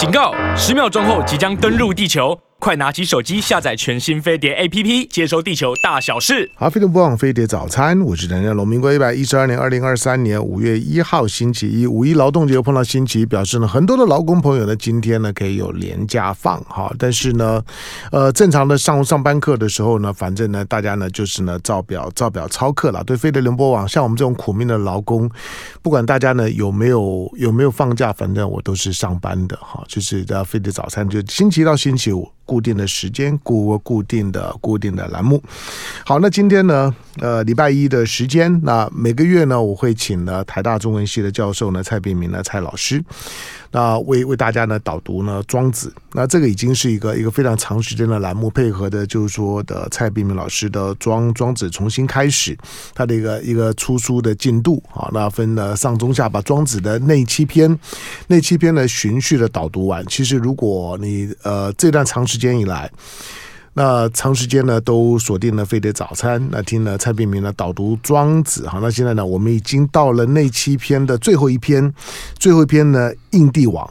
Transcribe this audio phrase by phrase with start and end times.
[0.00, 0.32] 警告！
[0.56, 2.34] 十秒钟后即将登陆地球。
[2.60, 6.50] 快拿起手机下载全新飞碟 APP，接收地球大小事。
[6.54, 8.68] 好，飞碟播网飞碟早餐，我是梁家龙。
[8.68, 16.92] 民国一百一十二年二零二三年五月一号星期一，五一劳动节又碰到星期一，表示呢，很多的劳工朋友呢，今天呢可以有连假放哈。
[16.98, 17.62] 但是呢，
[18.12, 23.02] 呃，正常的上上班课的时候呢，反正呢，大家呢就是呢照表照表操课了。
[23.04, 25.30] 对飞碟联播网，像我们这种苦命的劳工，
[25.80, 29.82] 不管大家呢有没有有没有放假，反正我都是上班的哈。
[29.88, 32.30] 就是在飞碟早餐，就星期一到星期五。
[32.50, 35.40] 固定的时间，固固定的固定的栏目。
[36.04, 43.00] 好，那今天呢，呃，礼拜一的时间，那每个月呢，我会请呢台大中文系的教授呢蔡炳明呢蔡老师。
[43.72, 52.56] 那为为大家呢导读呢《庄子》，那这个已经是一个一个非常长时间的栏目，配合的就是说的蔡碧明老师的庄《庄子》重新开始，
[52.94, 57.78] 他的一个一个出书的进度啊，那分了上中下，把《庄子》的内七篇
[58.26, 60.04] 内七篇呢循序的导读完。
[60.06, 62.90] 其实如果你呃这段长时间以来。
[63.74, 71.92] 那长时间呢都锁定了飞碟早餐，那听了蔡炳明呢导读庄子，好，那现在呢我们已经到了那七篇的最后一篇，
[72.38, 73.88] 最后一篇呢印帝王，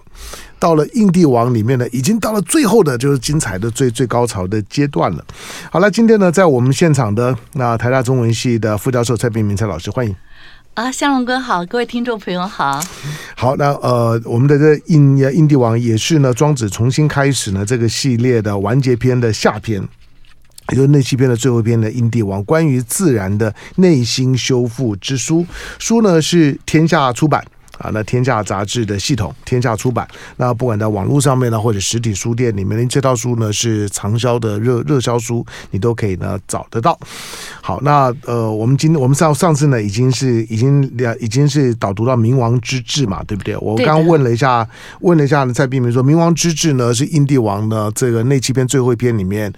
[0.59, 5.23] 到了印帝王里面呢已经到了最后的就是精彩的最最高潮的阶段了。
[5.71, 10.13] 好了，今天呢在我们现场的那台大中文系的副教授蔡炳明蔡老师，欢迎。
[10.79, 12.81] 啊，向龙哥好，各位听众朋友好。
[13.35, 19.85] 好，那呃，我们的这应应帝王也是呢，庄子重新开始呢这个系列的完结篇的下篇，
[20.69, 25.45] 也就是那期篇的最后一篇的印帝王，关于自然的内心修复之书，
[25.79, 27.45] 书呢是天下出版。
[27.79, 30.07] 啊，那天下杂志的系统，天下出版。
[30.37, 36.99] 那不管在网络上面呢，或者实体书店里面，这套书呢是畅销的热热销书，你都可以呢找得到。
[37.61, 43.57] 好，那呃，我们今天我们上上次呢已经是已经两已经是导读到冥王之治嘛，对不对？
[43.57, 44.67] 我刚刚问了一下，
[44.99, 49.51] 问了一下呢，蔡碧明说，冥王之治呢是印帝王呢这个那七篇最后一篇里面。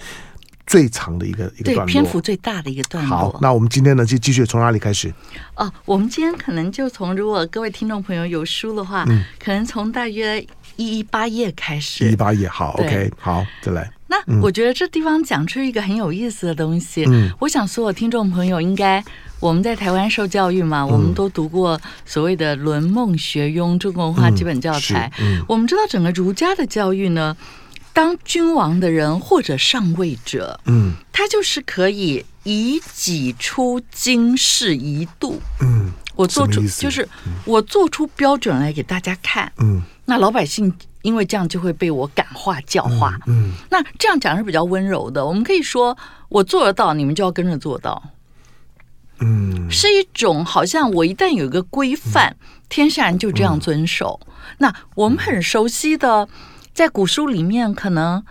[0.67, 3.17] 最长的一个一个段落，篇幅最大的一个段落。
[3.17, 5.13] 好，那我们今天呢就继续从哪里开始？
[5.55, 10.41] 哦，我们今天可能就从如果各位听众朋友有书的话，嗯，可能从大约
[10.75, 12.07] 一一八页开始。
[12.07, 13.91] 一一八页，好，OK，好，再来。
[14.07, 17.05] 那我觉得这地方讲出一个很有意思的东西。
[17.07, 19.03] 嗯，我想所有听众朋友应该
[19.39, 25.11] 我们在台湾受教育嘛，嗯，我们都读过所谓的《论孟学庸》中国文化基本教材。
[25.19, 27.35] 嗯，嗯，我们知道整个儒家的教育呢。
[27.93, 37.07] 当君王的人或者上位者，嗯，他就是可以以己出经世一度，嗯，我做出就是
[37.45, 45.25] 我做出标准来给大家看，嗯，那老百姓因为这样就会被我感化教化，嗯，那这样讲是比较温柔的。
[45.25, 45.97] 我们可以说
[46.29, 48.01] 我做得到，你们就要跟着做到，
[49.19, 52.37] 嗯，是一种好像我一旦有一个规范，
[52.69, 54.19] 天下人就这样遵守。
[54.59, 56.29] 那我们很熟悉的。
[56.73, 58.23] 在古书里面，可能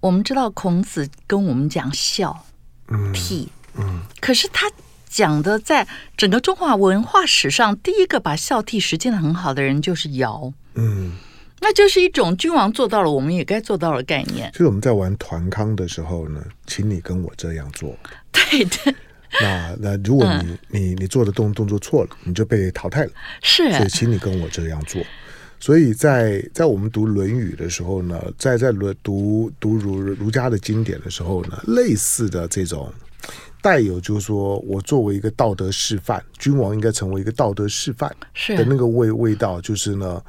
[0.00, 2.44] 我们知道孔子跟我们讲孝、
[2.88, 4.70] 悌，嗯，可是他
[5.08, 11.12] 讲的，在整个中华文化史上，第一个把孝悌实践的很好的人就是尧，嗯，
[11.60, 14.52] 那就是一种君王做到了，我们也该做到的概念。
[14.54, 17.96] 所以我们在玩团康的时候呢，请你跟我这样做，
[18.32, 18.94] 对对。
[19.40, 23.10] 那那如果你你你做的动动作错了，你就被淘汰了，
[23.42, 25.02] 是，所以请你跟我这样做。
[25.62, 32.92] 所以在在我们读《论语》的时候呢，在在论读读儒儒家的经典的时候呢，类似的这种
[33.60, 38.10] 带有就是说我作为一个道德示范，君王应该成为一个道德示范
[38.48, 40.20] 的那个味味道，就是呢。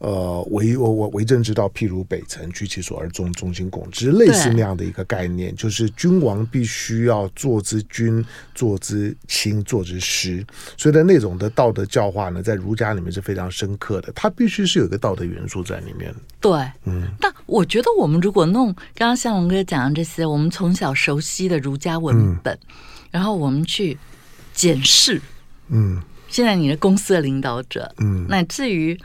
[0.00, 8.24] 呃，为我我为政之道，譬如北辰，居其所而终，众星拱之，类似那样的一个概念，就是君王必须要做之君，
[8.54, 10.42] 做之亲，做之师。
[10.78, 16.14] 所以的那种的道德教化呢，在儒家里面是非常深刻的，它必须是有一个道德元素在里面。
[16.40, 16.50] 对，
[16.86, 17.06] 嗯。
[17.20, 22.74] 但我觉得我们如果弄刚刚向龙哥讲的这些，我们从小熟悉的儒家文本，嗯、
[23.10, 23.98] 然后我们去
[24.54, 25.20] 检视，
[25.68, 28.98] 嗯，现在你的公司的领导者，嗯，乃至于。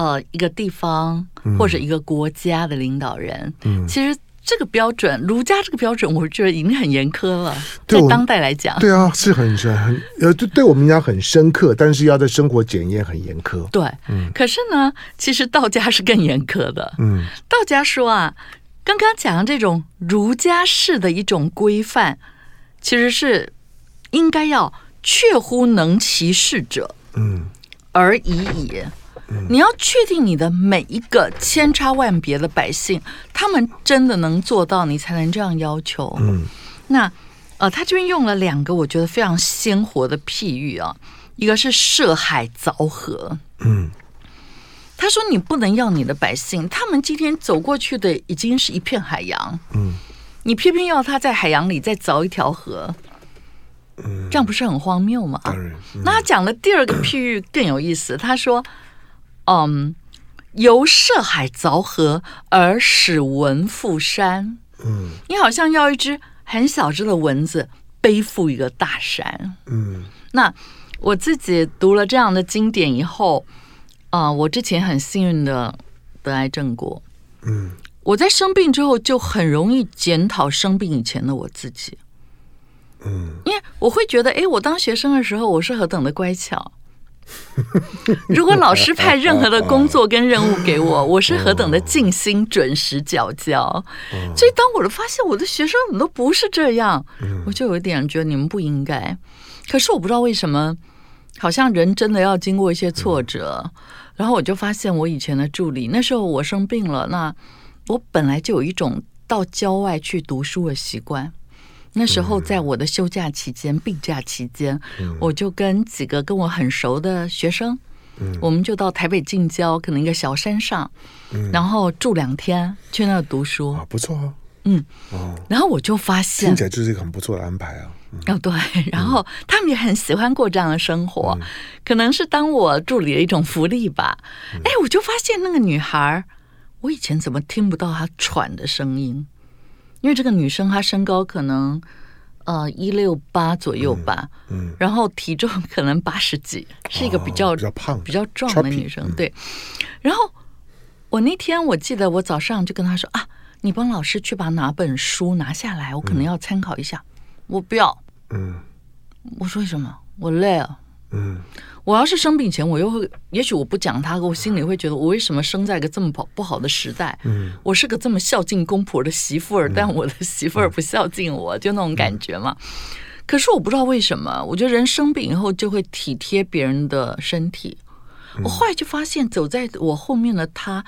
[0.00, 1.26] 呃，一个地方
[1.58, 7.54] 或者一个国家的领导人，嗯，其实这个标准，儒家这个标准，我觉得已经很严苛了。
[7.86, 13.68] 在当代来讲，对啊，是很很呃，对，对我们讲很深刻，但是要在生活检验很严苛。
[13.68, 14.30] 对，嗯。
[14.34, 16.94] 可是呢，其实道家是更严苛的。
[16.96, 18.34] 嗯，道家说啊，
[18.82, 22.18] 刚刚讲的这种儒家式的一种规范，
[22.80, 23.52] 其实是
[24.12, 24.72] 应该要
[25.02, 27.44] 确乎能其事者，嗯，
[27.92, 28.82] 而已矣。
[29.48, 33.00] 你要确定你的每一个千差万别的百姓，
[33.32, 36.16] 他们真的能做到，你才能这样要求。
[36.20, 36.44] 嗯，
[36.88, 37.10] 那
[37.58, 40.96] 呃，他这边用了两个我觉得非常鲜活的譬喻啊，
[41.36, 43.38] 一个是涉海凿河。
[43.60, 43.90] 嗯，
[44.96, 49.92] 他说：“你不能要你的百姓，他们今天走过去的已经是一片海洋，嗯，
[50.42, 52.94] 你偏偏要他在海洋里再凿一条河，
[53.98, 55.40] 嗯，这样不是很荒谬吗？
[56.04, 58.64] 那他讲的第二个譬喻更有意思，他说
[59.46, 59.94] ：‘嗯，
[60.52, 67.68] 由涉海凿河而使蚊覆山。’嗯，你好像要一只很小只的蚊子
[68.00, 69.56] 背负一个大山。
[69.66, 70.52] 嗯，那
[71.00, 73.44] 我自己读了这样的经典以后。”
[74.10, 75.72] 啊、呃，我之前很幸运的
[76.20, 77.00] 得癌症过，
[77.42, 77.70] 嗯，
[78.02, 81.96] 我在生病之后就很容易检讨生病以前的我自己，
[83.04, 86.72] 嗯，因为我会觉得，哎，我当学生的时候我是何等的乖巧，
[88.28, 93.84] 如果老师派任何的工作跟任务给我， 我是何等的尽心准时缴交，
[94.36, 97.04] 所以当我的发现我的学生怎么都不是这样，
[97.46, 99.16] 我就有一点觉得你们不应该，
[99.70, 100.76] 可是我不知道为什么。
[101.38, 103.70] 好像人真的要经过一些挫折，嗯、
[104.16, 107.34] 然后我就发现我以前的助理，那时候我生病了，那
[107.86, 111.32] 我本来就有一种到郊外去读书的习惯。
[111.92, 117.78] 那时候在我的休假期间、嗯、病假期间，嗯、我就跟几个跟我很熟的学生，
[118.18, 120.90] 嗯、我们就到台北近郊，可能一个小山上，
[121.32, 123.72] 嗯、然后住两天，去那儿读书。
[123.72, 124.32] 啊，不错啊，
[124.64, 127.90] 嗯，哦，然后我就发现，听起来就是一个很不错的安排啊。
[128.26, 128.52] 哦，对，
[128.90, 131.46] 然后他们也很喜欢过这样的生活，嗯、
[131.84, 134.18] 可能是当我助理的一种福利吧。
[134.54, 136.24] 嗯、哎，我就发现那个女孩，
[136.80, 139.26] 我以前怎么听不到她喘的声音？
[140.00, 141.80] 因为这个女生她身高可能
[142.44, 144.76] 呃一六八左右吧，嗯，嗯。
[144.78, 149.10] 然后体重可能八十几，是一个比较、哦、比较胖、比较壮的女生。
[149.14, 149.32] 对，
[150.00, 150.32] 然后
[151.08, 153.26] 我那天我记得我早上就跟她说啊，
[153.60, 156.98] 你帮老师去把哪本书拿下来，我可能要参考一下。
[156.98, 157.06] 嗯
[157.50, 158.54] 我不要，嗯，
[159.40, 159.92] 我说为什么？
[160.20, 160.78] 我累了，
[161.10, 161.40] 嗯，
[161.84, 167.18] 我要是生病前，我又会，也许我不讲他，我心里会觉得，我为什么生在一个这么不不好的时代？
[167.24, 172.56] 嗯，我是个这么孝敬公婆的媳妇儿，嗯、但我的媳妇儿不孝敬我，嗯、就那种感觉嘛。
[173.26, 177.78] 可是我不知道为什么，我觉得人生病以后就会体贴别人的身体。
[178.44, 180.84] 我后来就发现，走在我后面的他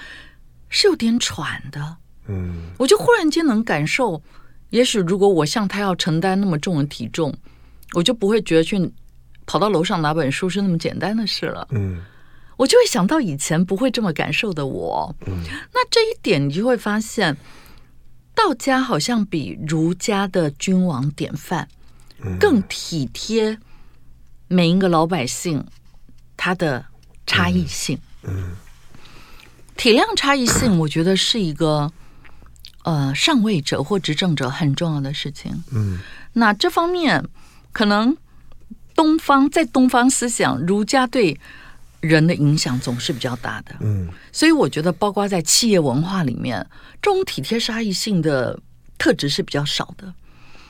[0.69, 1.97] 是有点喘的，
[2.29, 4.23] 嗯，我就忽然间能感受。
[4.71, 7.35] 也许如果我像他要承担那么重的体重，
[7.95, 8.91] 我就不会觉得去
[9.53, 11.69] 跑到楼上拿本书是那么简单的事了。
[11.73, 12.03] 嗯，
[12.57, 15.15] 我就会想到以前不会这么感受的我。
[15.27, 15.43] 嗯，
[15.75, 17.37] 那这一点你就会发现，
[18.35, 21.69] 道家好像比儒家的君王典范
[22.41, 23.59] 更体贴
[24.49, 25.63] 每一个老百姓
[26.35, 26.87] 他的
[27.27, 27.99] 差异性。
[28.23, 28.53] 嗯，
[29.77, 31.93] 体谅差异性，我觉得是一个。
[32.85, 35.63] 呃，上位者或执政者很重要的事情。
[35.71, 36.01] 嗯，
[36.33, 37.25] 那这方面
[37.71, 38.17] 可能
[39.03, 41.37] 东方在东方思想，儒家对
[41.99, 43.75] 人的影响总是比较大的。
[43.81, 46.65] 嗯，所以我觉得，包括在企业文化里面，
[47.03, 48.57] 这种体贴差异性的
[48.97, 50.15] 特质是比较少的。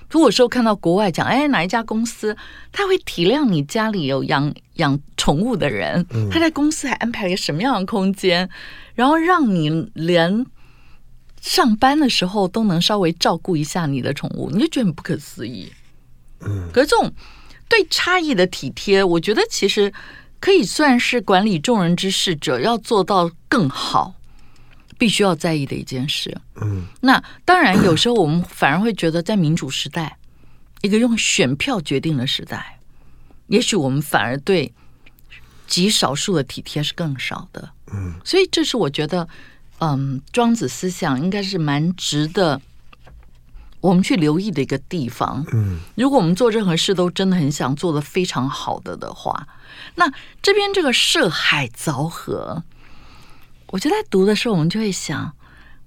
[0.08, 2.34] 如果说看到国外讲，哎，哪一家公司
[2.73, 8.49] 他会体谅你家里有养养宠物的人，嗯，他在公司还安排了一个什么样的空间，
[8.94, 10.46] 然后让你连。
[11.43, 15.73] 上班的时候都能稍微照顾一下你的宠物，你就觉得很不可思议。
[16.40, 17.12] 嗯，可是这种
[17.72, 19.90] 对差异的体贴，我觉得其实
[20.38, 24.14] 可以算是管理众人之事者要做到更好，
[24.98, 26.36] 必须要在意的一件事。
[26.60, 30.19] 嗯，那当然，有时候我们反而会觉得，在民主时代，
[30.82, 32.79] 一个用选票决定的时代，
[33.46, 34.70] 也许我们反而对
[35.67, 37.70] 极少数的体贴是更少的。
[37.91, 39.26] 嗯，所以这是我觉得。
[39.84, 42.60] 嗯，庄子思想应该是蛮值得
[43.82, 45.44] 我们去留意的一个地方。
[45.53, 49.46] 嗯，如果我们做任何事都真的很想做的非常好的的话，
[49.96, 50.10] 那
[50.41, 52.65] 这边这个涉海凿河，
[53.67, 55.34] 我就在读的时候，我们就会想，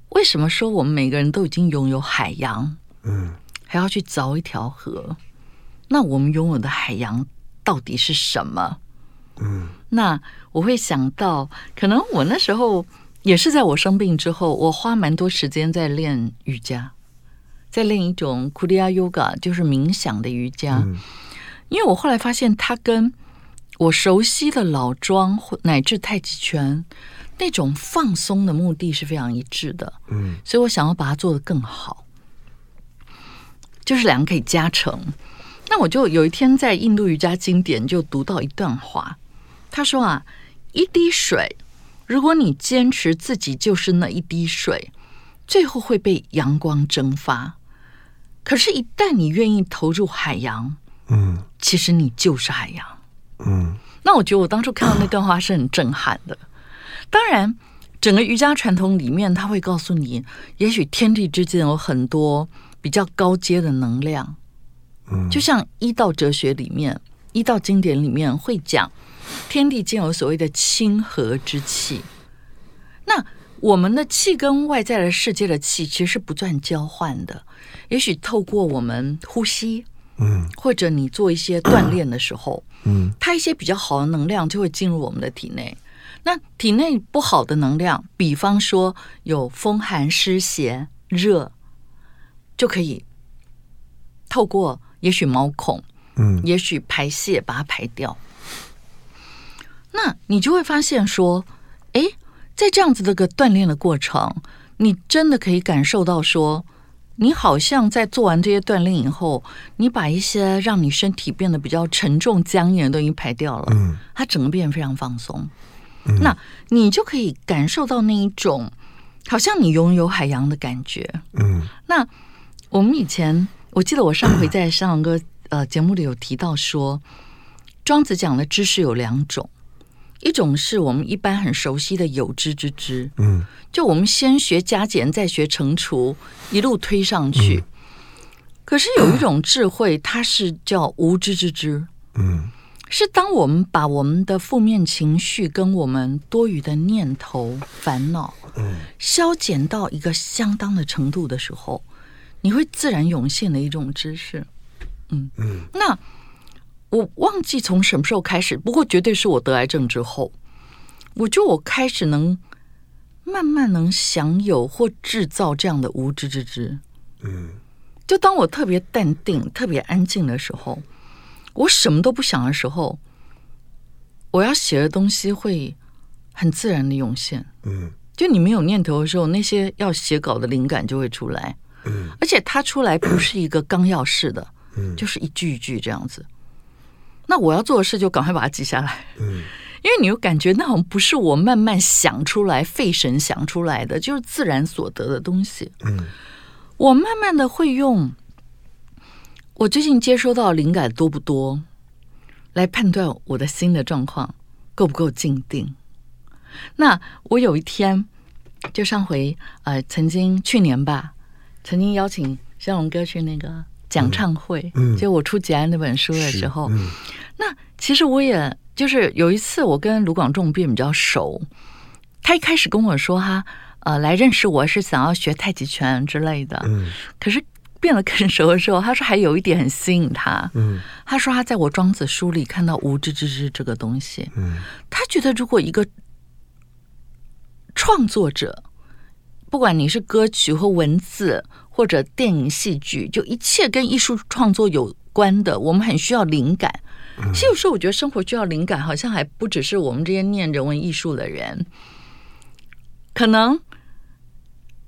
[0.09, 3.33] 为什么说我们每个人都已经拥有海洋，嗯，
[3.65, 5.17] 还要去凿一条河？
[5.87, 7.25] 那我们拥有的海洋
[7.63, 8.77] 到底是什么？
[9.39, 10.21] 嗯，那
[10.51, 12.85] 我会想到，可能我那时候。
[13.25, 16.91] 也是在我生病之后，我花蛮多时间在练瑜伽，
[17.75, 20.81] 在练一种 Kriya Yoga，就是冥想的瑜伽。
[20.85, 20.95] 嗯、
[21.67, 23.11] 因为我后来发现，它跟
[23.79, 26.85] 我熟悉的老庄乃至太极拳
[27.37, 29.91] 那种放松的目的是非常一致的。
[30.07, 32.05] 嗯，所以我想要把它做得更好，
[33.83, 34.97] 就是两个可以加成。
[35.67, 39.17] 那我就有一天在印度瑜伽经典就读到一段话，
[39.69, 40.25] 他说啊，
[40.71, 41.57] 一滴水。
[42.05, 44.93] 如果你坚持自己就是那一滴水，
[45.45, 47.57] 最后会被阳光蒸发。
[48.45, 52.85] 可是，一旦你愿意投入海洋，嗯，其实你就是海洋，
[53.39, 53.75] 嗯。
[54.03, 56.37] 那我觉得我当初看到那段话是很震撼的。
[57.09, 57.57] 当然，
[57.99, 60.23] 整个瑜伽传统里面，他会告诉你，
[60.57, 62.47] 也许天地之间有很多
[62.81, 64.35] 比较高阶的能量。
[65.11, 68.91] 嗯，就像医道哲学里面，医道经典里面会讲，
[69.49, 72.01] 天地间有所谓的亲和之气。
[73.05, 73.25] 那
[73.59, 77.41] 我们的气跟外在的世界的气其实是不断交换的。
[77.89, 79.85] 也许透过我们呼吸，
[80.17, 85.75] 嗯，或者你做一些锻炼的时候，嗯，它一些比较好的能量就会进入我们的体内。
[86.23, 91.51] 那体内不好的能量，比方说有风寒湿邪热，
[92.57, 93.03] 就可以
[94.29, 94.79] 透过。
[95.01, 95.83] 也许毛孔，
[96.15, 98.17] 嗯，也许排泄把它排掉，
[99.91, 101.45] 那你就会发现说，
[101.93, 102.01] 哎，
[102.55, 104.33] 在这样子的个锻炼的过程，
[104.77, 106.65] 你真的可以感受到说，
[107.17, 109.43] 你好像在做完这些锻炼以后，
[109.77, 115.49] 你把一些让你身体变得比较沉重僵硬的东西排掉了，嗯，它整个变得非常放松，
[116.05, 116.37] 嗯，那
[116.69, 118.71] 你就可以感受到那一种
[119.27, 122.07] 好像你拥有海洋的感觉，嗯，那
[122.69, 123.47] 我们以前。
[123.71, 125.19] 我记得我上回在上个
[125.49, 127.01] 呃节目里有提到说，
[127.83, 129.49] 庄子讲的知识有两种，
[130.25, 136.17] 一种是我们一般很熟悉的有知之知，嗯，就我们先学加减，再学乘除，
[136.49, 137.63] 一路推上去。
[138.65, 142.49] 可是有一种智慧，它是叫无知之知，嗯，
[142.89, 151.83] 是当我们把我们的负面情绪跟我们多余的念头、烦恼，嗯，消减到一个相当的程度的时候。
[152.41, 154.45] 你会自然涌现的一种知识，
[155.09, 155.61] 嗯嗯。
[155.73, 155.97] 那
[156.95, 160.31] 我忘记从什么时候开始，不过绝对是我得癌症之后，
[161.15, 162.37] 我就我开始能
[163.25, 166.79] 慢慢能享有或制造这样的无知之知，
[167.21, 167.49] 嗯。
[168.07, 170.81] 就当我特别淡定、特别安静的时候，
[171.53, 172.97] 我什么都不想的时候，
[174.31, 175.75] 我要写的东西会
[176.31, 177.91] 很自然的涌现，嗯。
[178.15, 181.57] 就你没有念头的时候，那些要写稿的灵感就会出来。
[181.83, 184.47] 嗯而且它出来不是一个纲要式的，
[184.77, 186.25] 嗯就是一句一句这样子。
[187.27, 195.71] 那我要做的事就赶快把它记下来，因为你又感觉那好像不是我慢慢想出来、费神想出来的，就是自然所得的东西。
[196.77, 198.11] 我慢慢的会用
[199.55, 201.61] 我最近接收到灵感多不多，
[202.53, 204.35] 来判断我的心的状况
[204.73, 205.75] 够不够静定。
[206.75, 208.05] 那我有一天
[208.73, 211.13] 就上回呃，曾经去年吧。
[211.63, 213.63] 曾经邀请湘龙哥去那个
[213.95, 216.89] 讲唱会，嗯，就我出《结案》那本书的时候，嗯，
[217.37, 217.45] 那
[217.77, 221.41] 其实我也就是有一次我跟卢广仲并比较熟，
[222.21, 223.41] 他一开始跟我说哈
[223.79, 227.41] 呃来认识我是想要学太极拳之类的，嗯，可是
[227.79, 234.57] 变得更熟的时候，他说还有一点很吸引他，嗯，他说他在我庄子书里看到无知之知这个东西，嗯，
[234.89, 235.85] 他觉得如果一个
[237.73, 238.63] 创作者。
[239.47, 241.41] 不管你是歌曲或文字，
[241.75, 246.71] 或者电影、戏剧，就一切跟艺术创作有关的，我们很需要灵感。
[247.33, 251.65] 其实有时候我觉得生活需要灵感，好像还不只是我们这些念人文艺术的人，
[253.13, 253.59] 可能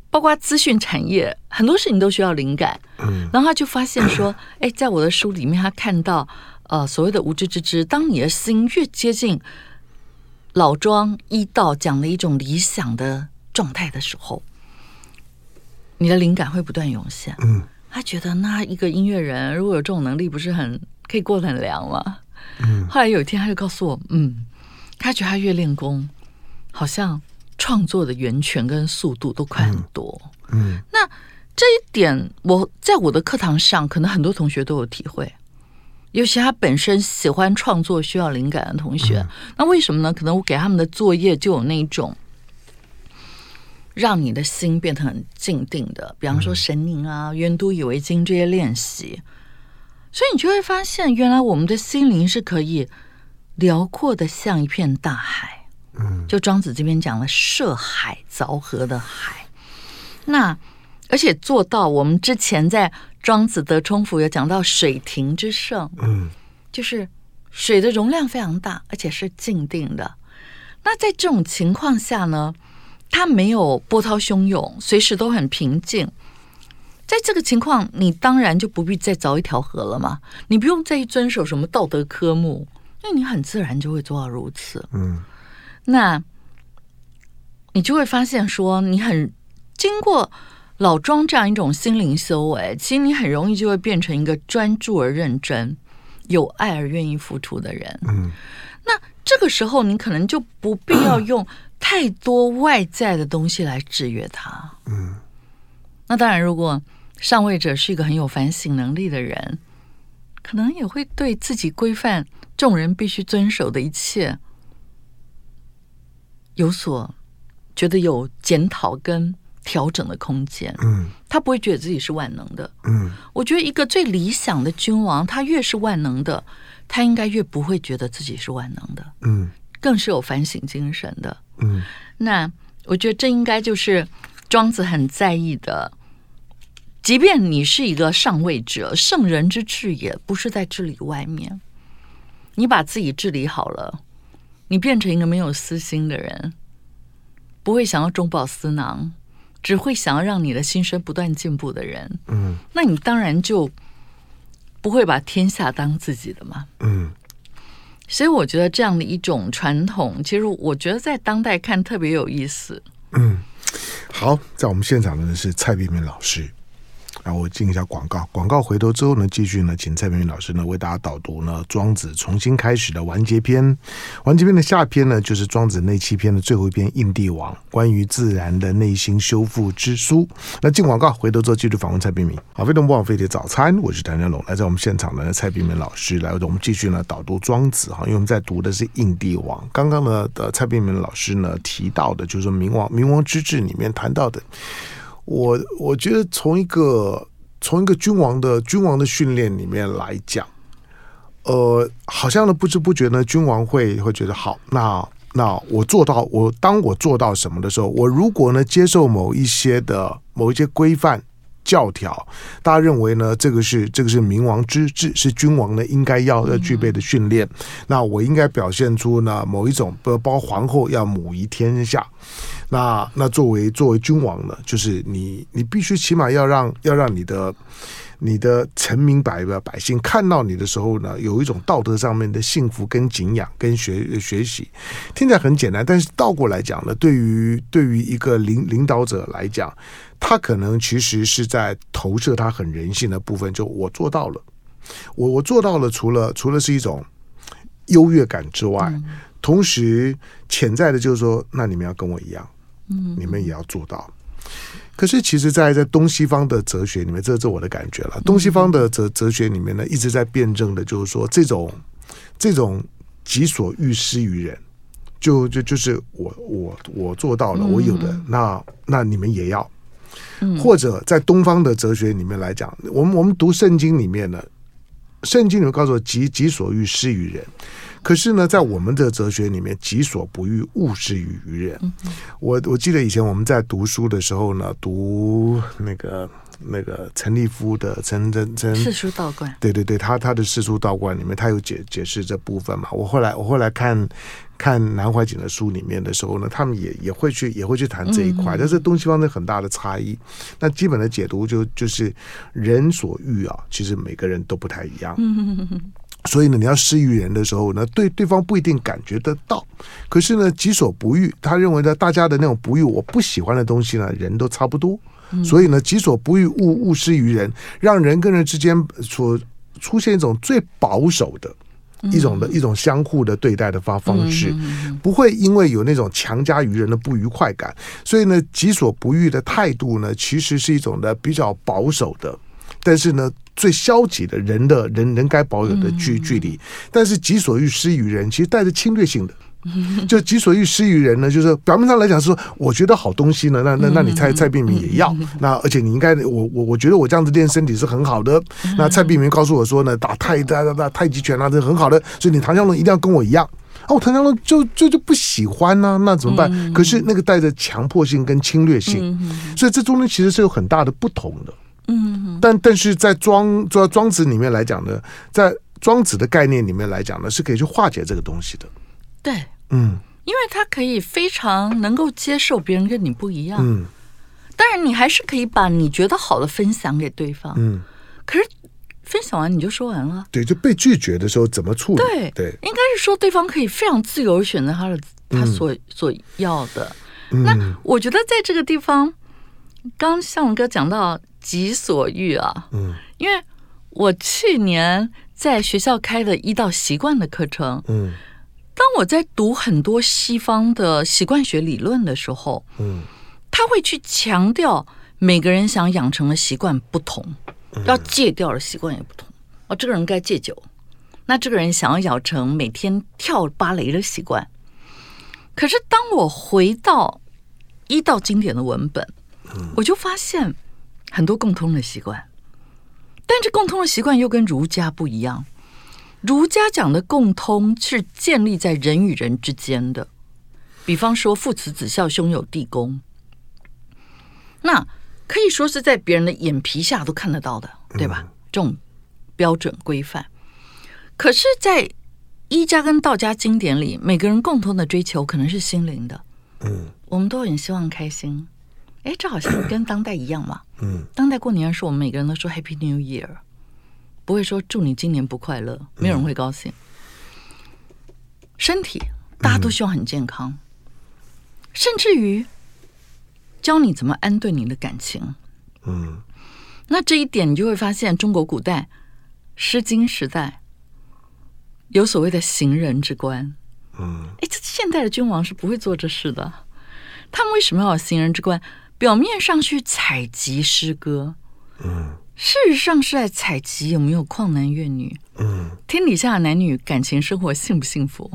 [0.10, 2.80] 包括资讯产业，很多事情都需要灵感。
[3.00, 6.26] 嗯然后他就发现说：“哎，在我的书里面，他看到
[6.70, 9.42] 呃所谓的无知之知，当你的心越接近
[10.54, 14.42] 老庄医道讲的一种理想的状态的时候。”
[15.98, 17.36] 你的灵感会不断涌现。
[17.40, 22.20] 嗯，他觉得那一个音乐人如果有这种能力，不是很可以过得很凉吗？
[22.60, 24.46] 嗯，后来有一天他就告诉我，嗯，
[24.98, 26.08] 他觉得他越练功，
[26.72, 27.22] 好像
[27.58, 30.22] 创作的源泉跟速度都快很多。
[30.50, 31.08] 嗯，嗯，那
[31.56, 35.34] 这一点我在我的课堂上，可能很多同学都有体会，
[36.12, 39.20] 尤其他本身喜欢创作、需要灵感的同学。
[39.20, 39.28] 嗯，
[39.58, 40.14] 那为什么呢？
[40.14, 42.16] 可能我给他们的作业就有那一种。
[43.98, 49.20] 让你的心变得很静定的，比方说神宁啊、圆都以为经这些练习，
[50.12, 52.88] 所以你就会发现，原来我们的心灵是可以
[53.56, 55.66] 辽阔的像一片大海。
[56.00, 59.48] 嗯，就庄子这边讲了涉海凿河的海，
[60.26, 60.56] 那
[61.10, 66.30] 而且做到我们之前在庄子德充府有讲到水亭之盛，嗯，
[66.72, 67.10] 就是
[67.50, 70.14] 水的容量非常大，而且是静定的。
[70.84, 72.54] 那在这种情况下呢？
[73.10, 76.10] 它没有波涛汹涌，随时都很平静。
[77.06, 80.20] 在这个情况，你当然就不必再凿一条河了嘛。
[80.50, 82.68] 你不用再遵守什么道德科目，
[83.02, 84.86] 因为你很自然就会做到如此。
[84.92, 85.24] 嗯，
[85.86, 86.22] 那
[87.72, 89.32] 你就会发现说，你很
[89.78, 90.30] 经过
[90.78, 95.78] 老庄这样一种心灵修为，其实你很容易就会变成一个专注而认真、
[96.28, 98.00] 有爱而愿意付出的人。
[98.06, 98.30] 嗯，
[98.86, 98.92] 那
[99.24, 101.48] 这个时候你可能就不必要用。
[101.80, 104.72] 太多外在的东西来制约他。
[104.86, 105.16] 嗯，
[106.08, 106.82] 那当然，如果
[107.20, 109.60] 上位者是一个很有反省能力的人，
[110.42, 114.38] 可能也会对自己规范众人必须遵守的一切
[116.56, 117.14] 有所
[117.76, 120.74] 觉得有检讨跟调整的空间。
[120.82, 122.72] 嗯，他不会觉得自己是万能的。
[122.86, 126.44] 嗯，我觉得一个最理想的君王，他越是万能的，
[126.88, 129.06] 他应该越不会觉得自己是万能的。
[129.22, 131.36] 嗯，更是有反省精神的。
[131.60, 131.82] 嗯，
[132.18, 132.52] 那
[132.86, 134.08] 我觉得这应该就是
[134.48, 135.92] 庄子很在意的。
[137.02, 141.62] 即便你是一个上位者，圣人之治也不是在治理外面。
[142.56, 144.02] 你把自己治理好了，
[144.68, 146.54] 你变成一个没有私心的人，
[147.64, 149.14] 不会想要中饱私囊，
[149.64, 152.20] 只会想要让你的心声不断进步的人。
[152.28, 153.70] 嗯，那你当然就
[154.82, 156.66] 不会把天下当自己的嘛。
[156.80, 157.12] 嗯。
[158.08, 162.82] 所以我觉得这样的一种传统，其实我觉得在当代看特别有意思。
[163.12, 163.38] 嗯，
[164.12, 166.50] 好，在我们现场的是蔡碧明老师。
[167.28, 173.78] 然后我进一下广告，广告回头之后呢，继续呢，请蔡璧名老师呢为大家导读呢《庄子》重新开始的完结篇。
[174.24, 180.26] 完结篇的下篇呢，就是《庄子》内七篇的最后一篇《应帝王》，关于自然的内心修复之书。
[180.62, 182.40] 那进广告回头之后，继续访问蔡璧名。
[182.54, 189.60] 好，非常不枉费的早餐，我是谭家龙，来在我们现场的蔡璧名老师来，我们继续呢导读《庄子》哈，因为我们在读的是《应帝王》。
[189.74, 194.42] 刚刚呢的蔡璧名老师呢提到的，就是说冥王冥王之治里面谈到的。
[195.28, 197.28] 我我觉得从一个
[197.60, 200.48] 从一个君王的君王的训练里面来讲，
[201.44, 211.22] 呃，好像呢不知不觉呢，君王会会觉得好，那那我做到，我当我做到什么的时候，我如果呢接受某一些的某一些规范
[211.66, 212.26] 教条，
[212.64, 217.46] 大家认为呢这个是这个是冥王之治，是君王呢应该要要具备的训练，
[217.88, 222.08] 那我应该表现出呢某一种，包括皇后要母仪天下。
[222.70, 227.54] 那那作为作为君王呢，就是你你必须起码要让要让你的
[228.20, 234.70] 你的臣民百百姓看到你的时候呢，有一种道德上面的幸福跟敬仰跟学学习，
[235.16, 239.74] 听起来很简单，但是倒过来讲呢，对于对于一个领领导者来讲，
[240.20, 244.42] 他可能其实是在投射他很人性的部分，就我做到了，
[245.16, 247.06] 我我做到了，除了除了是一种
[247.86, 248.94] 优越感之外，
[249.42, 250.14] 同时
[250.50, 252.46] 潜在的就是说，那你们要跟我一样。
[252.90, 254.12] 嗯，你们也要做到。
[254.96, 258.22] 可是，其实，在在东西方的哲学里面，这是我的感觉了。
[258.26, 261.72] 东西方的哲哲学里面呢，一直在辩证的，就是说，这种
[262.40, 262.84] 这种
[263.24, 264.58] 己所欲施于人，
[265.20, 269.70] 就就就是我我我做到了，我有的，那那你们也要。
[270.58, 274.44] 或者在东方的哲学里面来讲，我们我们读圣经里面呢，
[275.24, 277.46] 圣经里面告诉我，己己所欲施于人。
[278.08, 281.78] 可是呢，在我们的哲学里面，己所不欲，勿施于于人。
[281.82, 281.92] 嗯、
[282.40, 292.88] 我我记得以前我们在读书的时候呢，读那个那个陈立夫的陈陈陈四书道观，对对对，他他的四书道观里面，他有解解释这部分嘛。
[292.94, 294.08] 我后来我后来看
[294.58, 300.18] 看南怀瑾的书里面的时候呢，他们也也会去也会去谈这一块，但是东西方的很大的差异。
[300.62, 302.16] 那基本的解读就就是
[302.54, 305.14] 人所欲啊，其实每个人都不太一样。
[305.18, 305.68] 嗯
[306.28, 309.66] 所以呢，你要施于人的时候呢，对对方不一定感觉得到。
[310.10, 315.00] 可是呢，己所不欲，他认为呢，大家的那种不欲，我不喜欢的东西呢，人都差不多。
[315.44, 319.38] 所以呢，己所不欲，勿勿施于人，让人跟人之间所
[319.80, 321.54] 出现一种最保守的
[322.12, 324.56] 一种的一种相互的对待的方方式，
[325.04, 327.76] 不会因为有那种强加于人的不愉快感。
[328.06, 332.38] 所以呢，己所不欲的态度呢，其实是一种的比较保守的。
[332.82, 336.58] 但是呢，最消极的人的人人该保有的距距离，
[336.90, 339.34] 但是己所欲施于人，其实带着侵略性的。
[340.08, 348.42] 就己所欲施于人呢，就是表面上来讲是说，我觉得好东西呢，那那那你蔡蔡璧名也要，那而且你应该，我我我觉得我这样子练身体是很好的。
[348.78, 353.46] 那蔡璧名告诉我说呢，打太打打打太极拳啊，这很好的，所以你唐湘龙一定要跟我一样。
[353.90, 356.72] 哦，唐湘龙就就就不喜欢呢、啊，那怎么办？
[356.72, 359.20] 可是那个带着强迫性跟侵略性，
[359.58, 361.54] 所以这中间其实是有很大的不同的。
[361.88, 368.68] 嗯，但但是在庄庄庄子里面来讲呢，在庄子的概念里面来讲呢，是可以去化解这个东西的。
[369.24, 373.60] 对，嗯，因为他可以非常能够接受别人跟你不一样。
[373.62, 373.86] 嗯，
[374.56, 377.54] 当然你还是可以把你觉得好的分享给对方。
[377.58, 377.80] 嗯，
[378.26, 378.50] 可是
[379.04, 380.26] 分享完你就说完了。
[380.30, 382.04] 对，就被拒绝的时候怎么处理？
[382.04, 386.94] 对对，应该是说对方可以非常自由选择他的他所所要的。
[387.32, 389.14] 嗯，那我觉得在这个地方，
[389.98, 391.18] 刚刚向荣哥讲到。
[391.48, 393.42] 己所欲啊，嗯，因为
[393.92, 398.12] 我去年在学校开的一道习惯的课程，嗯，
[398.76, 403.04] 当我在读很多西方的习惯学理论的时候，嗯，
[403.50, 404.86] 他会去强调
[405.20, 407.24] 每个人想养成的习惯不同，
[407.86, 409.26] 要戒掉的习惯也不同。
[409.68, 410.62] 哦，这个人该戒酒，
[411.26, 414.46] 那这个人想要养成每天跳芭蕾的习惯。
[415.56, 417.22] 可是当我回到
[417.88, 419.08] 一道经典的文本，
[419.76, 420.54] 我就发现
[421.12, 422.30] 很多共通的习惯，
[423.26, 425.46] 但这共通的习惯又跟儒家不一样。
[426.22, 430.08] 儒家讲的共通是建立在人与人之间的，
[430.86, 433.02] 比方说父慈子孝、兄友弟恭，
[434.64, 434.88] 那
[435.28, 438.28] 可以说是在别人的眼皮下都看得到的，对吧？
[438.52, 438.76] 这种
[439.36, 440.26] 标准规范。
[441.16, 441.90] 可是，在
[442.50, 446.22] 医家跟道家经典里，每个人共同的追求可能是心灵的。
[446.62, 448.48] 嗯，我们都很希望开心。
[449.08, 450.62] 哎，这好像 跟当代一样嘛。
[450.82, 453.30] 嗯，当代过年的时候，我们每个人都说 Happy New Year。
[454.26, 456.74] 不会说祝你今年不快乐，没有人会高兴。
[458.58, 459.00] 身体
[459.38, 460.58] 大家都希望很健康，
[461.72, 462.46] 甚至于
[463.62, 465.36] 教你怎么安顿你的感情。
[465.86, 466.22] 嗯，
[466.90, 468.90] 那这一点你就会发现，中国古代
[469.56, 470.62] 《诗经》时代
[471.90, 473.56] 有所谓的行人之观。
[473.98, 476.52] 嗯，哎，这现代的君王是不会做这事的。
[477.32, 478.62] 他们为什么要有行人之观？
[478.98, 481.36] 表面上去采集诗歌。
[481.84, 482.18] 嗯。
[482.40, 488.32] 事实上是在采集有没有旷男怨女，嗯，天底下的男女感情生活幸不幸福？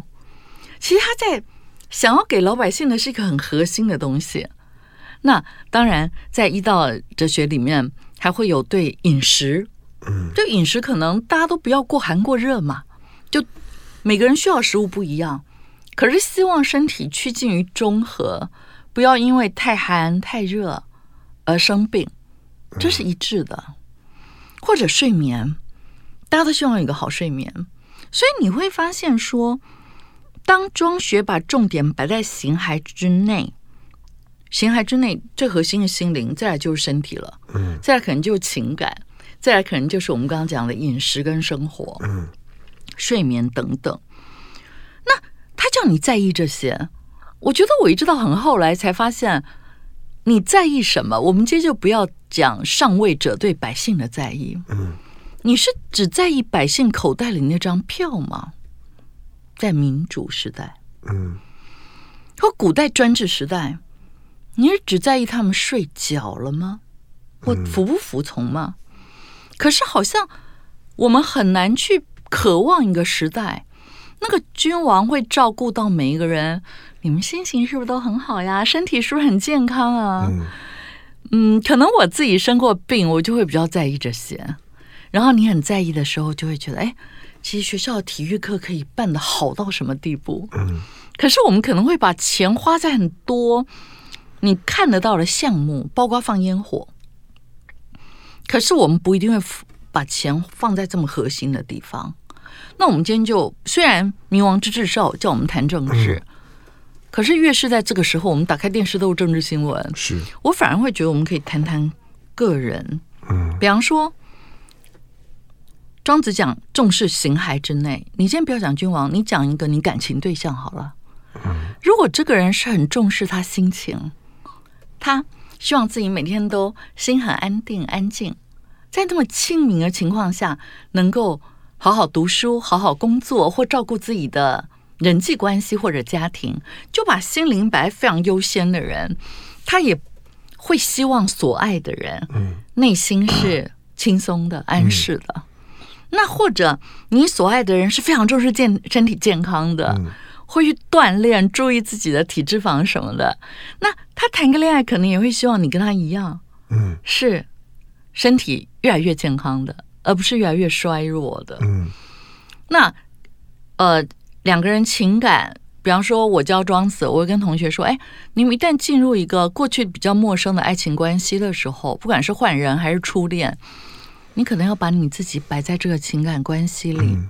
[0.80, 1.44] 其实他在
[1.88, 4.48] 想要给老百姓的是一个很核心的东西。
[5.20, 9.68] 那当然，在医道哲学里面还会有对饮食，
[10.04, 12.82] 嗯，就饮食可能大家都不要过寒过热嘛，
[13.30, 13.44] 就
[14.02, 15.44] 每个人需要食物不一样，
[15.94, 18.50] 可是希望身体趋近于中和，
[18.92, 20.84] 不要因为太寒太热
[21.44, 22.08] 而生病，
[22.78, 23.74] 这是一致的。
[24.60, 25.56] 或者睡眠，
[26.28, 27.52] 大家都希望有一个好睡眠，
[28.12, 29.60] 所以你会发现说，
[30.46, 33.52] 当庄学把重点摆在形骸之内，
[34.50, 38.94] 形骸之内最核心的心灵，再来就是身体了，嗯，再来可能就是情感，
[39.40, 42.28] 再来可能就是我们刚刚讲的饮食跟生活，嗯，
[42.96, 44.00] 睡眠等等。
[45.04, 45.12] 那
[45.56, 46.88] 他叫你在意这些，
[47.42, 49.44] 我觉得我一直到很后来才发现。
[50.24, 51.18] 你在意什么？
[51.18, 54.56] 我们今天就不要讲上位者对百姓的在意。
[54.68, 54.92] 嗯，
[55.42, 58.52] 你是只在意百姓口袋里那张票吗？
[59.56, 60.76] 在民主时代，
[61.10, 61.38] 嗯，
[62.38, 63.78] 和古代专制时代，
[64.54, 66.78] 你是只在意他们睡觉了吗？
[67.40, 68.76] 或服不服从吗？
[69.56, 70.28] 可是好像
[70.94, 73.66] 我们很难去渴望一个时代，
[74.20, 76.62] 那个君王会照顾到每一个人。
[77.02, 78.64] 你们心情是不是都很好呀？
[78.64, 80.28] 身体是不是很健康啊？
[80.30, 80.46] 嗯，
[81.32, 84.56] 嗯，可能我自己生过病，我就会比较在意这些。
[85.10, 86.94] 然后你很在意的时候，就会觉得，哎，
[87.42, 90.48] 其实学校的体育课可以办的好到什么地步？
[90.52, 90.80] 嗯。
[91.16, 93.66] 可是我们可能会把钱花在很多
[94.40, 96.88] 你看得到的项目，包括放烟火。
[98.46, 99.46] 可是我们不一定会
[99.90, 102.14] 把钱放在这么核心的地方。
[102.78, 106.14] 那我们今天就虽然冥王之至少叫我们谈政治。
[106.14, 106.26] 嗯
[107.12, 109.92] 可是越是在这个时候，我们打开电视都是政治新闻。
[109.94, 111.92] 是我反而会觉得我们可以谈谈
[112.34, 113.02] 个人。
[113.28, 114.14] 嗯，比方说，
[116.02, 118.06] 庄子讲重视形骸之内。
[118.16, 120.94] 你先不要讲君王，你讲一个你感情对象好了。
[121.44, 124.12] 嗯，如果这个人是很重视他心情，
[124.98, 125.22] 他
[125.58, 128.34] 希望自己每天都心很安定安静，
[128.90, 130.58] 在这么清明的情况下，
[130.92, 131.42] 能够
[131.76, 134.70] 好好读书、好好工作或照顾自己的。
[134.98, 136.60] 人际关系或者家庭，
[136.92, 139.16] 就把心灵摆非常优先的人，
[139.66, 140.00] 他也
[140.56, 145.34] 会希望所爱的人，嗯，内心是轻松的、安适的。
[145.36, 145.42] 嗯、
[146.10, 146.78] 那或者
[147.08, 150.06] 你所爱的人是非常重视健身体健康的，嗯、
[150.46, 153.36] 会去锻炼、注意自己的体脂肪什么的。
[153.80, 156.38] 那他谈个恋爱，可能也会希望你跟他一样，
[156.70, 157.44] 嗯，是
[158.12, 159.74] 身体越来越健康的，
[160.04, 161.58] 而不是越来越衰弱的。
[161.62, 161.90] 嗯，
[162.68, 162.94] 那
[163.78, 164.06] 呃。
[164.42, 167.98] 两个人情感，比方说，我教庄子，我会跟同学说：“哎，
[168.34, 173.56] 你们一旦进入一个过去比较陌生的爱情关系的时候，不管是换人还是初恋，
[174.34, 177.28] 你可能要把你自己摆在这个情感关系里，嗯、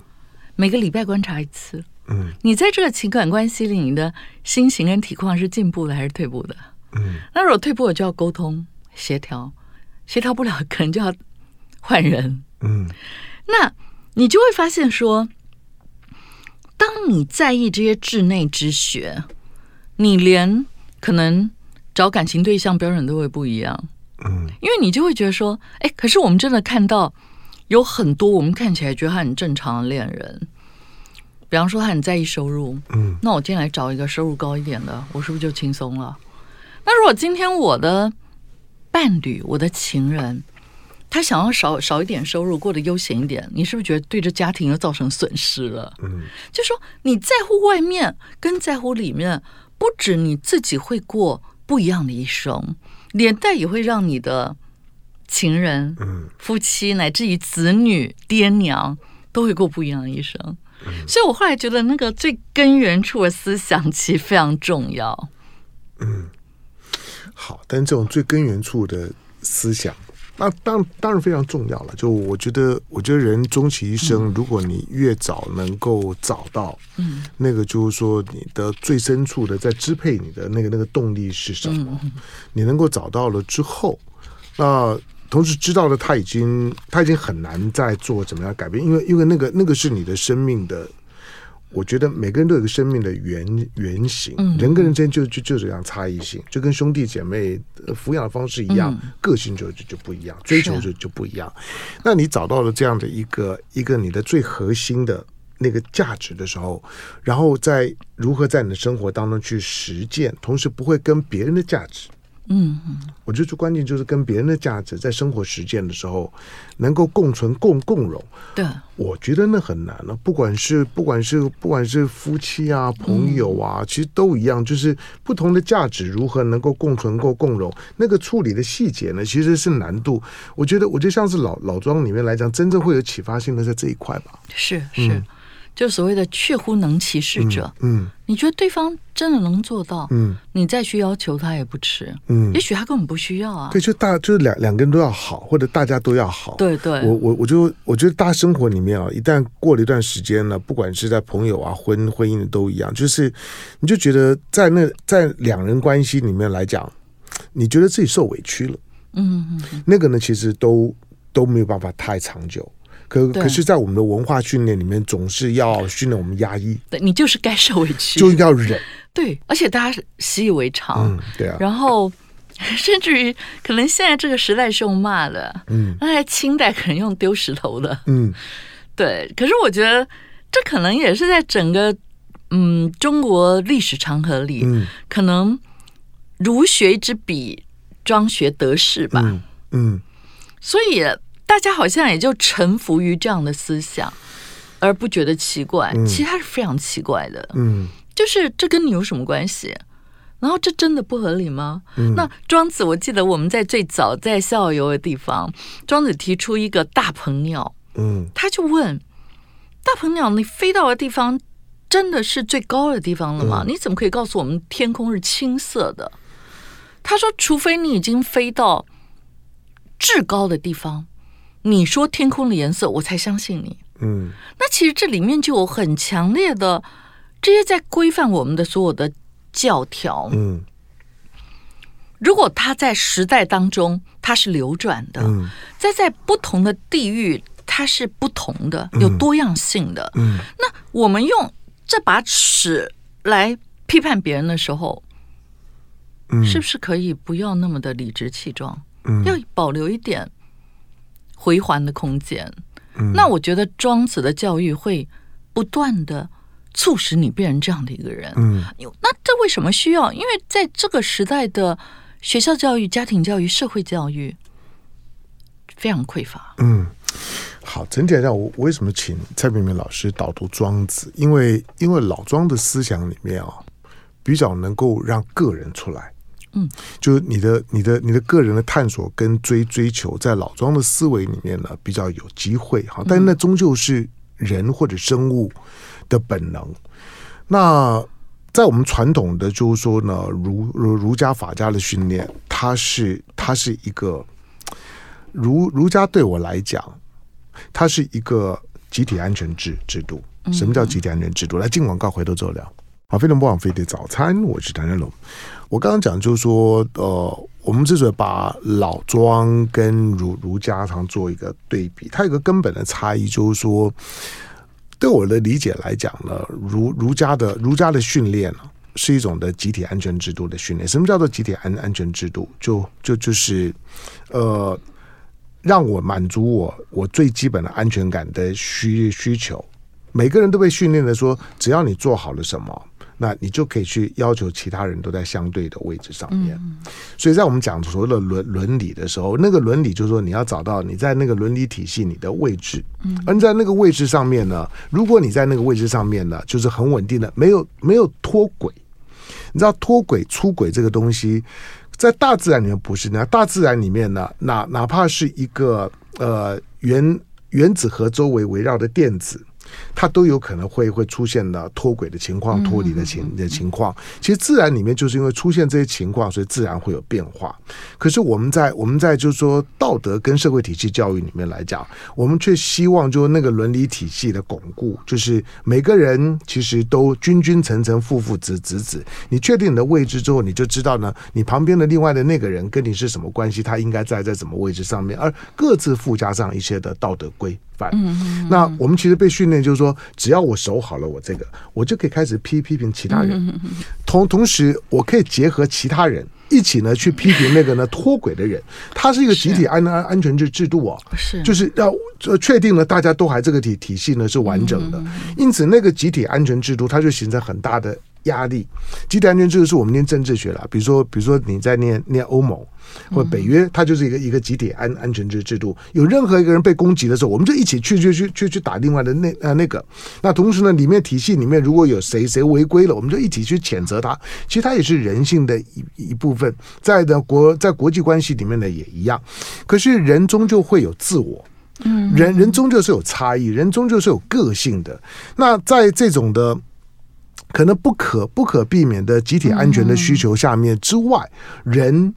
[0.55, 1.83] 每个礼拜观察一次。
[2.07, 6.55] 嗯，你在这个情感关系里，你的心情跟体况是进步的还是退步的？
[6.95, 9.51] 嗯，那如果退步我，就要沟通协调，
[10.07, 11.13] 协调不了，可能就要
[11.79, 12.43] 换人。
[12.61, 12.89] 嗯，
[13.47, 13.71] 那
[14.15, 15.29] 你就会发现说。
[16.83, 19.23] 当你在意这些稚内之学，
[19.95, 20.65] 你连
[20.99, 21.49] 可能
[21.95, 23.81] 找感情对象标准都会不一样。
[24.25, 27.13] 嗯，因为你就会觉得说，哎，可是我们真的看到
[27.69, 30.41] 有很多我们看起来觉得他很正常的恋人，
[31.47, 36.17] 比方说他很在意收入，嗯，那我今天来找一个收入高一点的，我是不是就轻松了？
[36.83, 38.11] 那如果今天我的
[38.91, 40.43] 伴侣、我的情人，
[41.13, 45.93] 他想要少少一点收入，过得悠闲一点，你是不是觉得对这家庭又造成损失了？
[46.01, 49.39] 嗯，就说你在乎外面跟在乎里面，
[49.77, 52.75] 不止你自己会过不一样的一生，
[53.11, 54.55] 连带也会让你的
[55.27, 58.97] 情人、嗯、夫妻乃至于子女、爹娘
[59.31, 60.57] 都会过不一样的一生。
[60.87, 65.29] 嗯、所以我后来觉得，那个最根源处的思想其实非常重要。
[65.99, 66.27] 嗯，
[67.35, 69.11] 好，但这种最根源处的
[69.43, 69.95] 思想。
[70.43, 71.93] 那当当然非常重要了。
[71.95, 81.99] 就我觉得，我觉得人终其一生，如果你越早能够找到，嗯，那个就是说你的最深处的在支配你的那个那个动力是什么，
[82.51, 83.97] 你能够找到了之后，
[84.57, 90.87] 那同时知道了他已经他已经很难再做怎么样改变，因为因为那个那个是你的生命的。
[91.73, 101.51] 我觉得每个人都有个生命的原原型，人跟人之间就就就这样差异性，就跟兄弟姐妹抚养的方式一样，个性就就就不一样，追求就就不一样。
[102.03, 105.25] 那你找到了这样的一个一个你的最核心的
[105.57, 106.83] 那个价值的时候，
[107.21, 112.09] 然后在如何在你的生活当中去实践，同时不会跟别人的价值。
[112.47, 116.31] 嗯嗯，我觉得最关键就是跟别人的价值在生活实践的时候，
[116.77, 118.23] 能够共存共共荣。
[118.53, 118.65] 对，
[118.97, 120.13] 我觉得那很难了。
[120.23, 130.21] 不管是不管是不管是夫妻啊、朋友啊，嗯、其实都一样，就是不同的价值如何能够共存共共荣，那个处理的细节呢，其实是难度。
[130.55, 134.33] 我觉得，我觉得像是老老庄里面来讲，真正会有启发性的在这一块吧。
[134.53, 135.07] 是是。
[135.07, 135.23] 是
[135.75, 140.07] 就所谓的“确乎能其事者”，嗯，你觉得对方真的能做到？
[140.11, 143.69] 嗯，你再去要求他也不迟，嗯，也许他根本不需要啊。
[143.71, 146.55] 对，就大就是两两个人都要好，或者大家都要好。
[146.57, 153.33] 对对，我我我就我觉得大家生活里面啊，一旦过了一段时间了，不管是在朋友啊、婚婚姻的都一样，就是
[153.79, 156.87] 你就觉得在那在两人关系里面来讲，
[157.51, 158.77] 你觉得自己受委屈了，
[159.13, 160.95] 嗯嗯，嗯那个呢，其实都
[161.31, 162.71] 都没有办法太长久。
[163.13, 166.75] 可可是，在我们的文化训练里面，总是要训练我们压抑。
[166.89, 168.81] 对，你就是该受委屈，就要忍。
[169.13, 171.05] 对，而且大家习以为常。
[171.05, 171.55] 嗯，对啊。
[171.59, 172.11] 然后，
[172.57, 178.33] 甚至于可能现在这个时代是用骂的，嗯，那在清代可能用丢石头的，嗯，
[178.95, 179.31] 对。
[179.37, 180.03] 可是我觉得，
[180.51, 181.95] 这可能也是在整个
[182.49, 185.59] 嗯中国历史长河里，嗯，可能
[186.39, 187.63] 儒学之笔，
[188.03, 190.01] 庄学得势吧，嗯，嗯，
[190.59, 191.03] 所以。
[191.45, 194.11] 大家好像也就臣服于这样的思想，
[194.79, 195.91] 而不觉得奇怪。
[195.95, 197.47] 嗯、其实它是非常奇怪的。
[197.53, 199.75] 嗯，就是这跟你有什么关系？
[200.39, 201.83] 然后这真的不合理吗？
[201.95, 205.53] 嗯、那庄子，我记得我们在最早在校游的地方，
[205.87, 207.75] 庄子提出一个大鹏鸟。
[207.95, 208.99] 嗯，他就问
[209.83, 211.39] 大鹏鸟：“你飞到的地方
[211.87, 213.63] 真的是最高的地方了吗？
[213.65, 216.11] 嗯、你怎么可以告诉我们天空是青色的？”
[217.03, 218.85] 他说：“除非你已经飞到
[219.99, 221.05] 至高的地方。”
[221.63, 223.77] 你说天空的颜色，我才相信你。
[223.99, 226.83] 嗯，那其实这里面就有很强烈的
[227.41, 229.11] 这些在规范我们的所有的
[229.51, 230.29] 教条。
[230.33, 230.61] 嗯，
[232.19, 240.11] 如果它在时代当中它是流转的，嗯，在在不同的地域它是不同的，有多样性的。
[240.15, 241.53] 嗯，那我们用
[241.85, 245.01] 这把尺来批判别人的时候，
[246.29, 248.81] 嗯，是不是可以不要那么的理直气壮？
[249.05, 250.29] 嗯，要保留一点。
[251.43, 252.49] 回环的空间，
[252.95, 255.05] 嗯、那我觉得庄子的教育会
[255.51, 256.29] 不断的
[256.73, 258.31] 促使你变成这样的一个人。
[258.37, 258.63] 嗯，
[259.01, 260.13] 那这为什么需要？
[260.13, 261.77] 因为在这个时代的
[262.21, 264.33] 学校教育、家庭教育、社会教育
[265.75, 266.55] 非常匮乏。
[266.59, 266.87] 嗯，
[267.65, 271.11] 好，整体来讲，我我为什么请蔡明明老师导读庄子？
[271.15, 273.51] 因为因为老庄的思想里面啊，
[274.23, 276.12] 比较能够让个人出来。
[276.53, 283.03] 嗯，就是你的、你的、你的个人的探索跟追追求，在老庄的思维里面呢，比较有机会哈。
[283.07, 285.51] 但是那终究是人或者生物
[286.07, 286.63] 的本能。
[287.47, 288.03] 那
[288.53, 294.23] 在我们传统的，就是说呢，儒儒儒家、法家的训练，它是它是一个
[295.31, 296.83] 儒儒家对我来讲，
[297.73, 298.59] 它是一个
[298.91, 300.23] 集体安全制制度。
[300.51, 301.57] 什么叫集体安全制度？
[301.57, 302.73] 来进广告，回头之后聊。
[303.07, 305.11] 好，非常不枉费的早餐，我是谭振龙。
[305.69, 313.91] 我刚刚讲就是说，呃，我们之所以把老庄跟儒儒家常做一个对比，它有个根本的差异，就是说，
[314.99, 318.59] 对我的理解来讲呢，儒儒家的儒家的训练呢，
[318.95, 320.87] 是一种的集体安全制度的训练。
[320.87, 322.47] 什么叫做集体安安全制度？
[322.59, 323.73] 就就就是，
[324.29, 324.77] 呃，
[325.61, 329.63] 让我满足我我最基本的安全感的需需求。
[330.11, 332.85] 每个人都被训练的说，只要你做好了什么。
[333.17, 336.77] 那你就可以去要求其他人都在相对的位置上面，嗯、
[337.17, 348.73] 所以在我们讲所谓的伦伦理的时候，那个伦理就是说你要找到你在那个伦理体系你的位置，嗯，而在那个位置上面呢，如果你在那个位置上面呢，就是很稳定的，没有没有脱轨，
[349.51, 351.43] 你知道脱轨出轨这个东西，
[351.95, 357.19] 在大自然里面不是那样大自然里面呢，哪哪怕是一个呃原
[357.51, 359.45] 原子核周围围绕的电子。
[359.95, 363.95] 它都有可能会会出现的脱轨的情况、脱离的情的情况。
[364.21, 367.55] 其实自然里面就是因为出现这些情况，所以自然会有变化。
[367.97, 379.03] 可是我们在我们在就是说道德跟社会体系教育里面来讲，我们却希望就是那个伦理体系的巩固，就是每个人其实都君君臣臣、父父子子子。
[379.29, 387.57] 你确定你的位置之后，你就知道呢，你旁边的另外的那个人跟你是什么关系，他应该在在什么位置上面，而各自附加上一些的道德规。
[387.93, 393.59] 嗯，那我们其实被训练，就是说，只要我守好了我这个，我就可以开始批批评其他人。
[394.05, 398.61] 同同时，我可以结合其他人一起呢去批评那个呢脱轨的人。
[398.93, 401.91] 它是一个集体安安安全制制度哦，是，就是要
[402.39, 405.01] 确定了大家都还这个体体系呢是完整的。
[405.37, 408.67] 因此，那个集体安全制度它就形成很大的压力。
[409.09, 412.59] 集体安全制度是我们念政治学了，比如说，比如说你在念念欧盟。
[413.11, 415.75] 或北约，它就是一个一个集体安安全制制度。
[415.93, 419.83] 有任何一个人被攻击的时候，我们就一起去去去去去打另外的那呃那个。
[420.21, 424.13] 那同时呢，里面体系里面如果有谁谁违规了，我们就一起去谴责他。
[424.49, 429.19] 其实它也是人性的一一部分，在的国在国际关系里面呢也一样。
[429.65, 431.43] 可是人终究会有自我，
[431.85, 435.01] 嗯，人人终究是有差异，人终究是有个性的。
[435.37, 436.55] 那在这种的
[437.53, 441.31] 可能不可不可避免的集体安全的需求下面之外，
[441.63, 442.13] 人。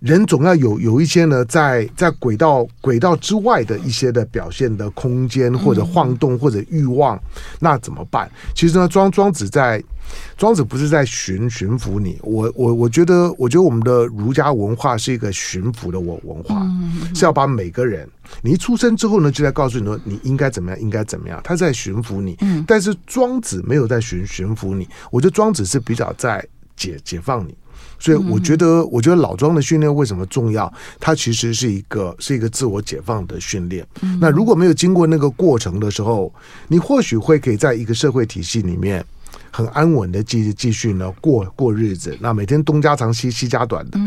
[0.00, 7.20] 人总要有有一些呢，在在轨道轨道之外的一些的表现的空间，或者晃动，或者欲望，
[7.58, 8.30] 那怎么办？
[8.54, 9.82] 其实呢，庄庄子在
[10.38, 16.66] 庄子不是在驯驯服你，我我我觉得，我觉得我们的儒家文化是一个驯服的我文化，
[17.14, 18.08] 是要把每个人，
[18.42, 22.38] 你一出生之后呢，就在告诉你说你应该怎么样，应该怎么样，他在驯服你。
[22.66, 26.42] 但是庄子没有在驯驯服你，我觉得庄子是比较在
[26.74, 27.54] 解解放你。
[27.98, 30.72] 所以我觉得，我觉得老庄的训练为什么重要？
[30.98, 33.86] 它其实是一个是一个自我解放的训练。
[34.20, 36.32] 那如果没有经过那个过程的时候，
[36.68, 39.04] 你或许会可以在一个社会体系里面
[39.50, 42.16] 很安稳的继继续呢过过日子。
[42.20, 43.98] 那每天东家长西西家短的，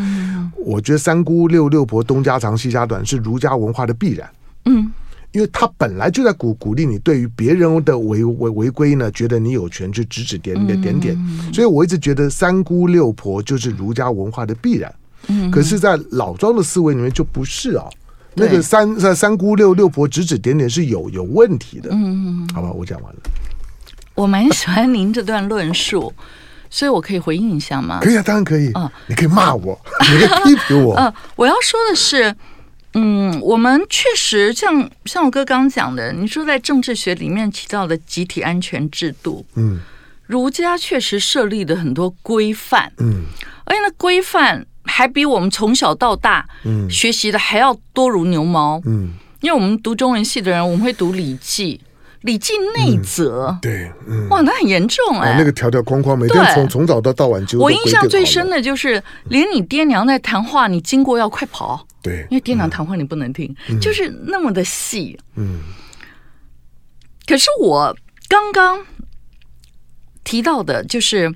[0.57, 4.29] 我觉得三姑六六婆东家长西家短是儒家文化的必然。
[4.65, 4.91] 嗯。
[5.33, 11.17] 因为他本来就在鼓鼓励你，对于别人的违违违规呢，觉得你有权去指指点点点点，
[11.51, 14.93] 所以我一直觉得三姑六婆就是儒家文化的必然。
[15.51, 17.85] 可是，在老庄的思维里面就不是啊，
[18.35, 21.89] 那个三三三姑六六婆指指点点是有有问题的。
[21.91, 23.19] 嗯，好吧，我讲完了。
[24.15, 26.13] 我蛮喜欢您这段论述，
[26.69, 27.99] 所以我可以回应一下吗？
[28.01, 28.69] 可以啊，当然可以。
[28.75, 29.79] 嗯，你可以骂我，
[30.11, 30.93] 你可以批评我。
[30.95, 32.35] 嗯，我要说的是。
[32.95, 39.79] 嗯，我们确实像像我哥刚刚讲的，你说在政治学里面提到的集体安全制度，嗯，
[40.27, 43.23] 儒家确实设立的很多规范，嗯，
[43.65, 51.75] 而且那规范还比我们从小到大嗯学习的还要多如牛毛，嗯，因为我们读中文系的人，我们会读《礼记》，
[52.21, 57.57] 《礼记》内则，对，嗯，哇，那很严重哎，那个条条框框，每天从从早到到晚就。
[57.57, 61.87] 我印象最深的就是，连你爹娘在谈话，你经过要快跑。
[62.03, 65.17] 对，因为电脑谈话你不能听，嗯、就是那么的细。
[65.35, 65.61] 嗯，
[67.25, 67.95] 可是我
[68.27, 68.85] 刚刚
[70.23, 71.33] 提到的，就是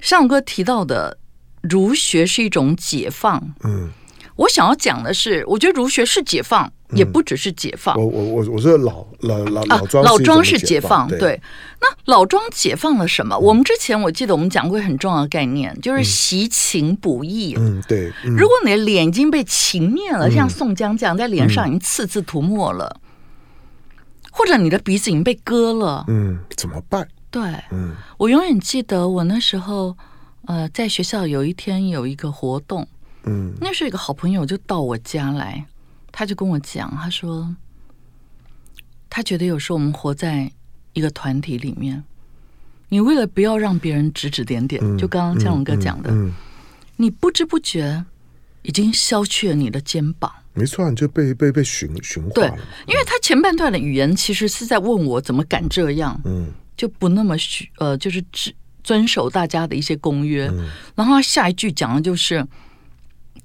[0.00, 1.16] 尚哥提到的，
[1.62, 3.54] 儒学是一种解放。
[3.62, 3.90] 嗯，
[4.34, 6.72] 我想要讲的是，我觉得儒学是解放。
[6.92, 11.40] 也不只是解放，我我我我说老老老老庄老庄是解放，对。
[11.80, 13.38] 那老庄解放了什么？
[13.38, 17.54] 我们之前我记得我们讲过很重要的概念，就是习情补义。
[17.58, 18.10] 嗯，对。
[18.24, 23.00] 如果你的脸已经被情灭了，像宋江这样在脸上已经刺字涂抹了，
[24.32, 27.06] 或者你的鼻子已经被割了，嗯，怎么办？
[27.30, 29.94] 对，嗯，我永远记得我那时候，
[30.46, 32.88] 呃，在学校有一天有一个活动，
[33.24, 35.66] 嗯，那是一个好朋友就到我家来。
[36.18, 37.54] 他就跟我讲，他说，
[39.08, 40.50] 他觉得有时候我们活在
[40.92, 42.02] 一个团体里面，
[42.88, 46.34] 你为了不要让别人指指点点，嗯、就刚刚江龙哥讲的，嗯嗯嗯、
[46.96, 48.04] 你不知不觉
[48.62, 50.28] 已经削去了你的肩膀。
[50.54, 52.30] 没错，你就被被被驯驯化。
[52.34, 52.48] 对，
[52.88, 57.36] 因为他前半段的语言其实是在问我怎么敢这样，嗯，就不那么
[57.78, 58.52] 呃，就是遵
[58.82, 60.48] 遵守大家的一些公约。
[60.48, 62.44] 嗯、然后他下一句讲的就是。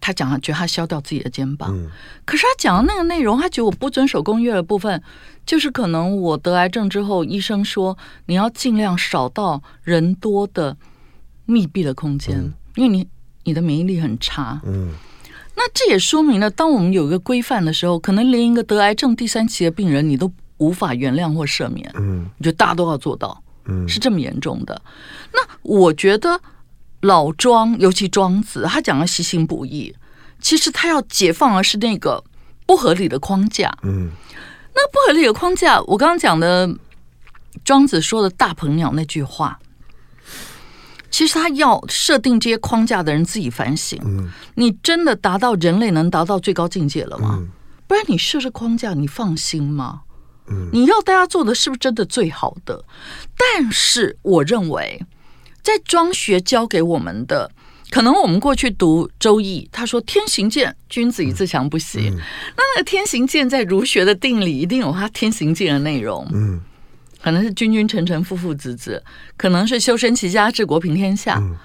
[0.06, 1.89] 他讲他觉得他削掉自己的肩膀，嗯、
[2.26, 5.01] 可是他讲的那个内容，他觉得我不遵守公约的部分，
[5.45, 10.76] 就是可能我得癌症之后，医生说你要尽量少到人多的
[11.45, 13.08] 密闭的空间，嗯、因为你
[13.45, 14.60] 你的免疫力很差。
[14.66, 14.91] 嗯，
[15.56, 21.89] 那这也说明了，当我们有一个规范的时候，可能连一个得癌症第三期的病人，你都无法原谅或赦免。
[21.95, 23.41] 嗯，我觉得大家都要做到。
[23.68, 24.82] 嗯，是这么严重的。
[25.32, 26.41] 那我觉得。
[27.04, 29.93] 老庄，尤其庄子，他讲的习行不义，
[30.39, 32.24] 其实他要解放的是那个
[32.66, 33.70] 不合理的框架。
[33.84, 34.10] 嗯，
[34.74, 36.74] 那不合理的框架，我刚刚讲的
[37.66, 39.60] 庄子说的大鹏鸟那句话，
[41.12, 43.99] 其实他要设定这些框架的人自己反省。
[44.06, 47.36] 嗯，你真的达到人类能达到最高境界了吗？
[47.38, 47.49] 嗯，
[47.86, 50.04] 不然你设置框架，你放心吗？
[50.47, 52.86] 嗯，你要大家做的是不是真的最好的？
[53.38, 55.06] 但是我认为。
[55.64, 57.49] 在庄学教给我们的，
[57.89, 62.09] 可能我们过去读《周易》，他说“天行健，君子以自强不息”。
[62.57, 66.28] 那那个“天行健”在儒学的定理一定有它“天行健”的内容。
[66.34, 66.59] 嗯，
[67.22, 69.01] 可能是君君臣臣，父父子子，
[69.38, 71.38] 可能是修身齐家治国平天下。
[71.39, 71.55] 嗯、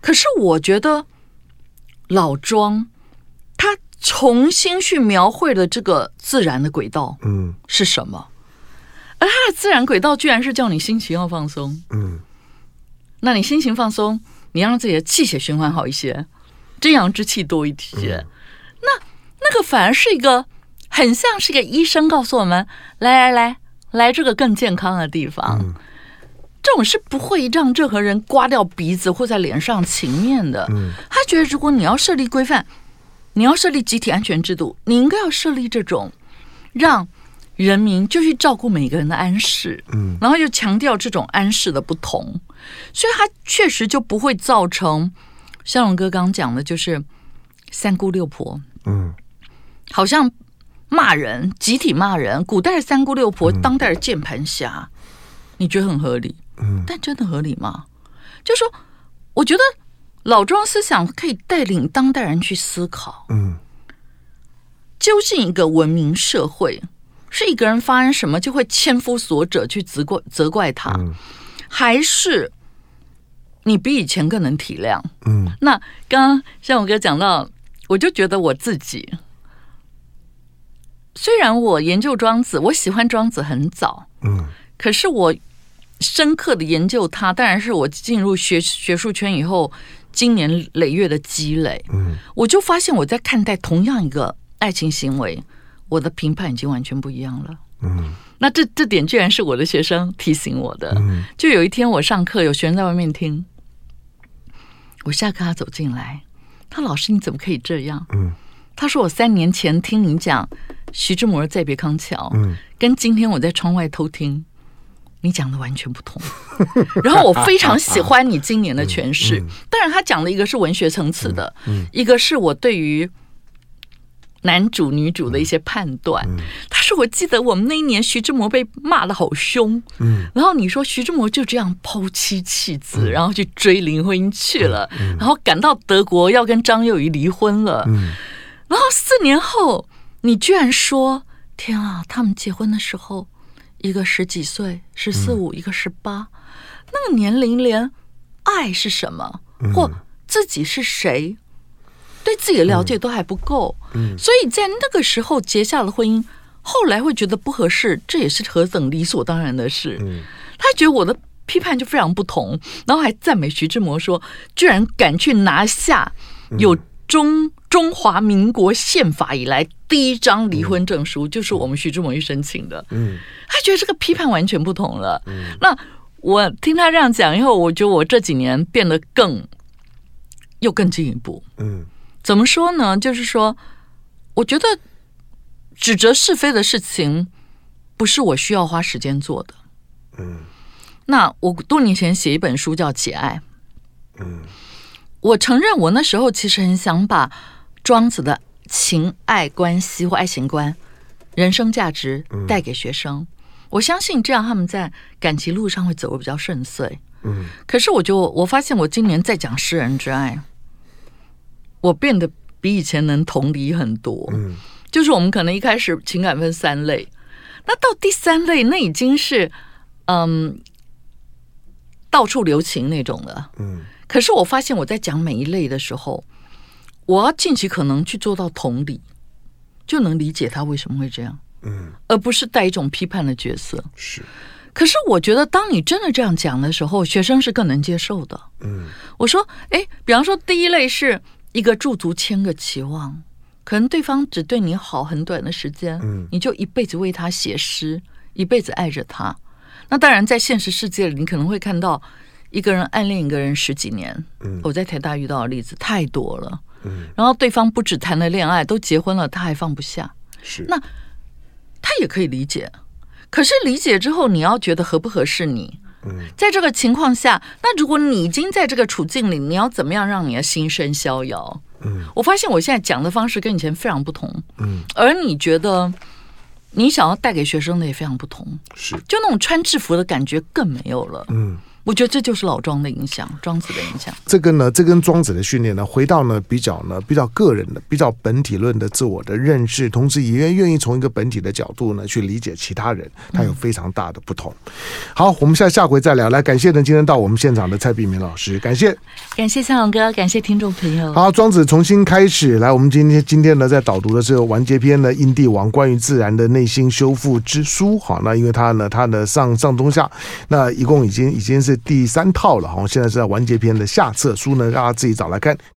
[0.00, 1.04] 可是我觉得
[2.08, 2.86] 老庄
[3.56, 8.28] 他重新去描绘了这个自然的轨道，嗯，是什么？
[9.18, 12.20] 而他的自然轨道居然是叫你心情要放松，嗯。
[13.24, 14.20] 那你心情放松，
[14.50, 16.26] 你让自己的气血循环好一些，
[16.80, 18.16] 真阳之气多一些。
[18.16, 18.26] 嗯、
[18.82, 19.04] 那
[19.40, 20.44] 那个反而是一个
[20.88, 22.66] 很像是一个医生告诉我们：
[22.98, 23.56] 来来来
[23.92, 25.60] 来，这个更健康的地方。
[25.62, 25.72] 嗯、
[26.62, 30.66] 这种是不会让任何人刮掉鼻子或在脸上情面的。
[30.70, 32.66] 嗯、他觉得，如果你要设立规范，
[33.34, 36.10] 你要设立集体安全制度，你应该要设立这种
[36.72, 37.06] 让。
[37.54, 42.40] 人民就去照顾每个人的安适，嗯，然后又强调这种安适的不同，
[42.92, 45.12] 所以他确实就不会造成
[45.64, 47.04] 向荣哥刚刚讲的，就是
[47.70, 49.14] 三姑六婆，嗯，
[49.90, 50.30] 好像
[50.88, 52.44] 骂人，集体骂人。
[52.44, 54.90] 古代的三姑六婆，当代的键盘侠，
[55.56, 56.36] 你觉得很合理？
[56.58, 57.86] 嗯，但真的合理吗？
[58.44, 58.72] 就说，
[59.34, 59.60] 我觉得
[60.24, 63.56] 老庄思想可以带领当代人去思考，嗯，
[64.98, 66.82] 究竟一个文明社会。
[67.34, 71.14] 是一个人发生什么就会千夫所指去责怪责怪他，嗯、
[71.74, 72.52] 还是
[73.64, 75.00] 你比以前更能体谅？
[75.24, 77.48] 嗯，那刚刚像我哥讲到，
[77.88, 79.10] 我就觉得我自己，
[81.14, 84.44] 虽然我研究庄子，我喜欢庄子很早，嗯，
[84.76, 85.34] 可是我
[86.00, 89.72] 深刻的研究他，当然是我进入学学术圈以后，
[90.12, 95.42] 经年累月的积累，嗯，我就发现我在看待同样一个爱情行为。
[95.88, 97.50] 我的评判已经完全不一样了。
[97.82, 100.92] 嗯，那这这点居然是我的学生提醒我的。
[100.98, 103.44] 嗯，就有一天我上课，有学生在外面听，
[105.04, 106.22] 我下课他走进来，
[106.68, 108.04] 他老师你怎么可以这样？
[108.12, 108.32] 嗯，
[108.74, 110.48] 他说我三年前听你讲
[110.92, 114.44] 徐志摩的《再别康桥》，嗯，跟今天我在窗外偷听
[115.20, 116.20] 你讲的完全不同。
[117.04, 119.38] 然后我非常喜欢你今年的诠释。
[119.38, 121.54] 嗯嗯、当然，他讲的一个是文学层次的，
[121.92, 123.08] 一个是我对于。
[124.42, 126.24] 男主女主的一些判断，
[126.68, 134.88] 他说：“我记得我们那一年徐志摩被骂的好凶，嗯，然后你说徐志摩就这样抛妻弃子，嗯、然后去追林徽因去了，
[135.18, 138.12] 然后赶到德国要跟张幼仪离婚了，嗯，
[138.68, 139.88] 然后四年后
[140.22, 141.22] 你居然说
[141.56, 143.28] 天啊，他们结婚的时候
[143.78, 146.28] 一个十几岁，十四五，一个十八，
[146.92, 147.90] 那个年龄连
[148.42, 149.90] 爱是什么，嗯、或
[150.26, 151.36] 自己是谁？”
[152.24, 156.24] 对自己的了解都还不够，嗯，所以在那个时候结下了婚姻，
[156.60, 159.98] 后来会觉得不合适，这也是何等理所当然的事。
[160.00, 160.22] 嗯，
[160.58, 161.16] 他觉得我的
[161.46, 164.22] 批判就非常不同，然后还赞美徐志摩说，
[164.54, 166.12] 居然敢去拿下
[166.58, 166.76] 有
[167.08, 172.84] 中中华民国宪法以来第一张离婚证书，就是我们徐志摩去申请的。
[172.90, 173.18] 嗯，
[173.48, 175.20] 他觉得这个批判完全不同了。
[175.26, 175.76] 嗯，那
[176.18, 179.44] 我听他这样讲以后，我觉得我这几年变得更
[180.60, 181.42] 又更进一步。
[181.58, 181.84] 嗯。
[182.22, 182.96] 怎么说呢？
[182.96, 183.56] 就是说，
[184.34, 184.66] 我觉得
[185.74, 187.26] 指责是非的事情
[187.96, 189.54] 不是我需要花时间做的。
[190.18, 190.40] 嗯，
[191.06, 193.40] 那我多年前写一本书叫《节爱》。
[194.20, 194.42] 嗯，
[195.20, 197.30] 我承认我那时候其实很想把
[197.82, 200.76] 庄子的情爱关系或爱情观、
[201.34, 203.26] 人生价值带给学生。
[203.70, 207.00] 我相信这样他们在感情路上会走得比较顺遂。
[207.22, 210.38] 嗯，可是我就我发现，我今年在讲诗人之爱。
[211.82, 212.30] 我变得
[212.60, 214.56] 比以前能同理很多，嗯，
[214.90, 217.06] 就是我们可能一开始情感分三类，
[217.66, 219.52] 那到第三类那已经是
[220.06, 220.58] 嗯
[222.08, 223.82] 到处留情那种了，嗯。
[224.06, 226.22] 可是我发现我在讲每一类的时候，
[227.06, 229.00] 我要尽其可能去做到同理，
[229.86, 233.82] 就能理解他为什么会这样，嗯，而不是带一种批判的角色。
[233.96, 234.22] 是，
[234.74, 238.38] 可是我觉得，当你真的这样讲的时候，学生是更能接受的。
[238.60, 241.18] 嗯，我说，哎，比方说，第一类是
[241.52, 243.22] 一个驻足千个期望，
[243.64, 248.00] 可能对方只对你好很短的时间，嗯，你就一辈子为他写诗，
[248.32, 249.36] 一辈子爱着他。
[249.88, 252.00] 那当然，在现实世界里，你可能会看到
[252.50, 254.24] 一个人暗恋一个人十几年。
[254.40, 256.60] 嗯，我在台大遇到的例子太多了。
[256.84, 260.14] 嗯，然后对方不止谈了恋爱，都结婚了，他还放不下。
[260.42, 260.80] 是，那
[261.82, 262.72] 他也可以理解。
[263.28, 265.78] 可是理解之后，你要觉得合不合适你？
[266.04, 271.60] 嗯，在这个情况下，那如果你已经在这个处境里，你要怎么样让你的心生逍遥？
[271.80, 274.42] 嗯，我发现我现在讲的方式跟以前非常不同。
[274.58, 275.92] 嗯，而你觉得？
[276.74, 281.26] 你想要带给学生的也非常不同，是就那种穿制服的感觉更没有了。
[281.28, 281.58] 嗯。
[281.84, 284.14] 我觉得这就是老庄的影响，庄子的影响。
[284.24, 294.54] 这个呢，这跟庄子的训练呢，回到呢比较呢比较个人的、比较本体论的自我的认识，同时也愿意从一个本体的角度呢去理解其他人，他有非常大的不同。
[294.66, 294.72] 嗯、
[295.14, 296.30] 好，我们下下回再聊。
[296.30, 298.96] 来，感谢呢今天到我们现场的蔡碧明老师，感谢，
[299.36, 301.12] 感谢向勇哥，感谢听众朋友。
[301.12, 302.58] 好，庄子重新开始。
[302.60, 307.96] 来，我们今天今天呢在导读的是完结篇的《印帝王关于自然的内心修复之书》。
[307.98, 310.08] 好，那因为他呢，他呢上上中下，
[310.46, 312.58] 那一共已经已经是第三套。
[312.58, 315.56] 了，我现在是在完结篇的下册书呢，让大家自己找来看。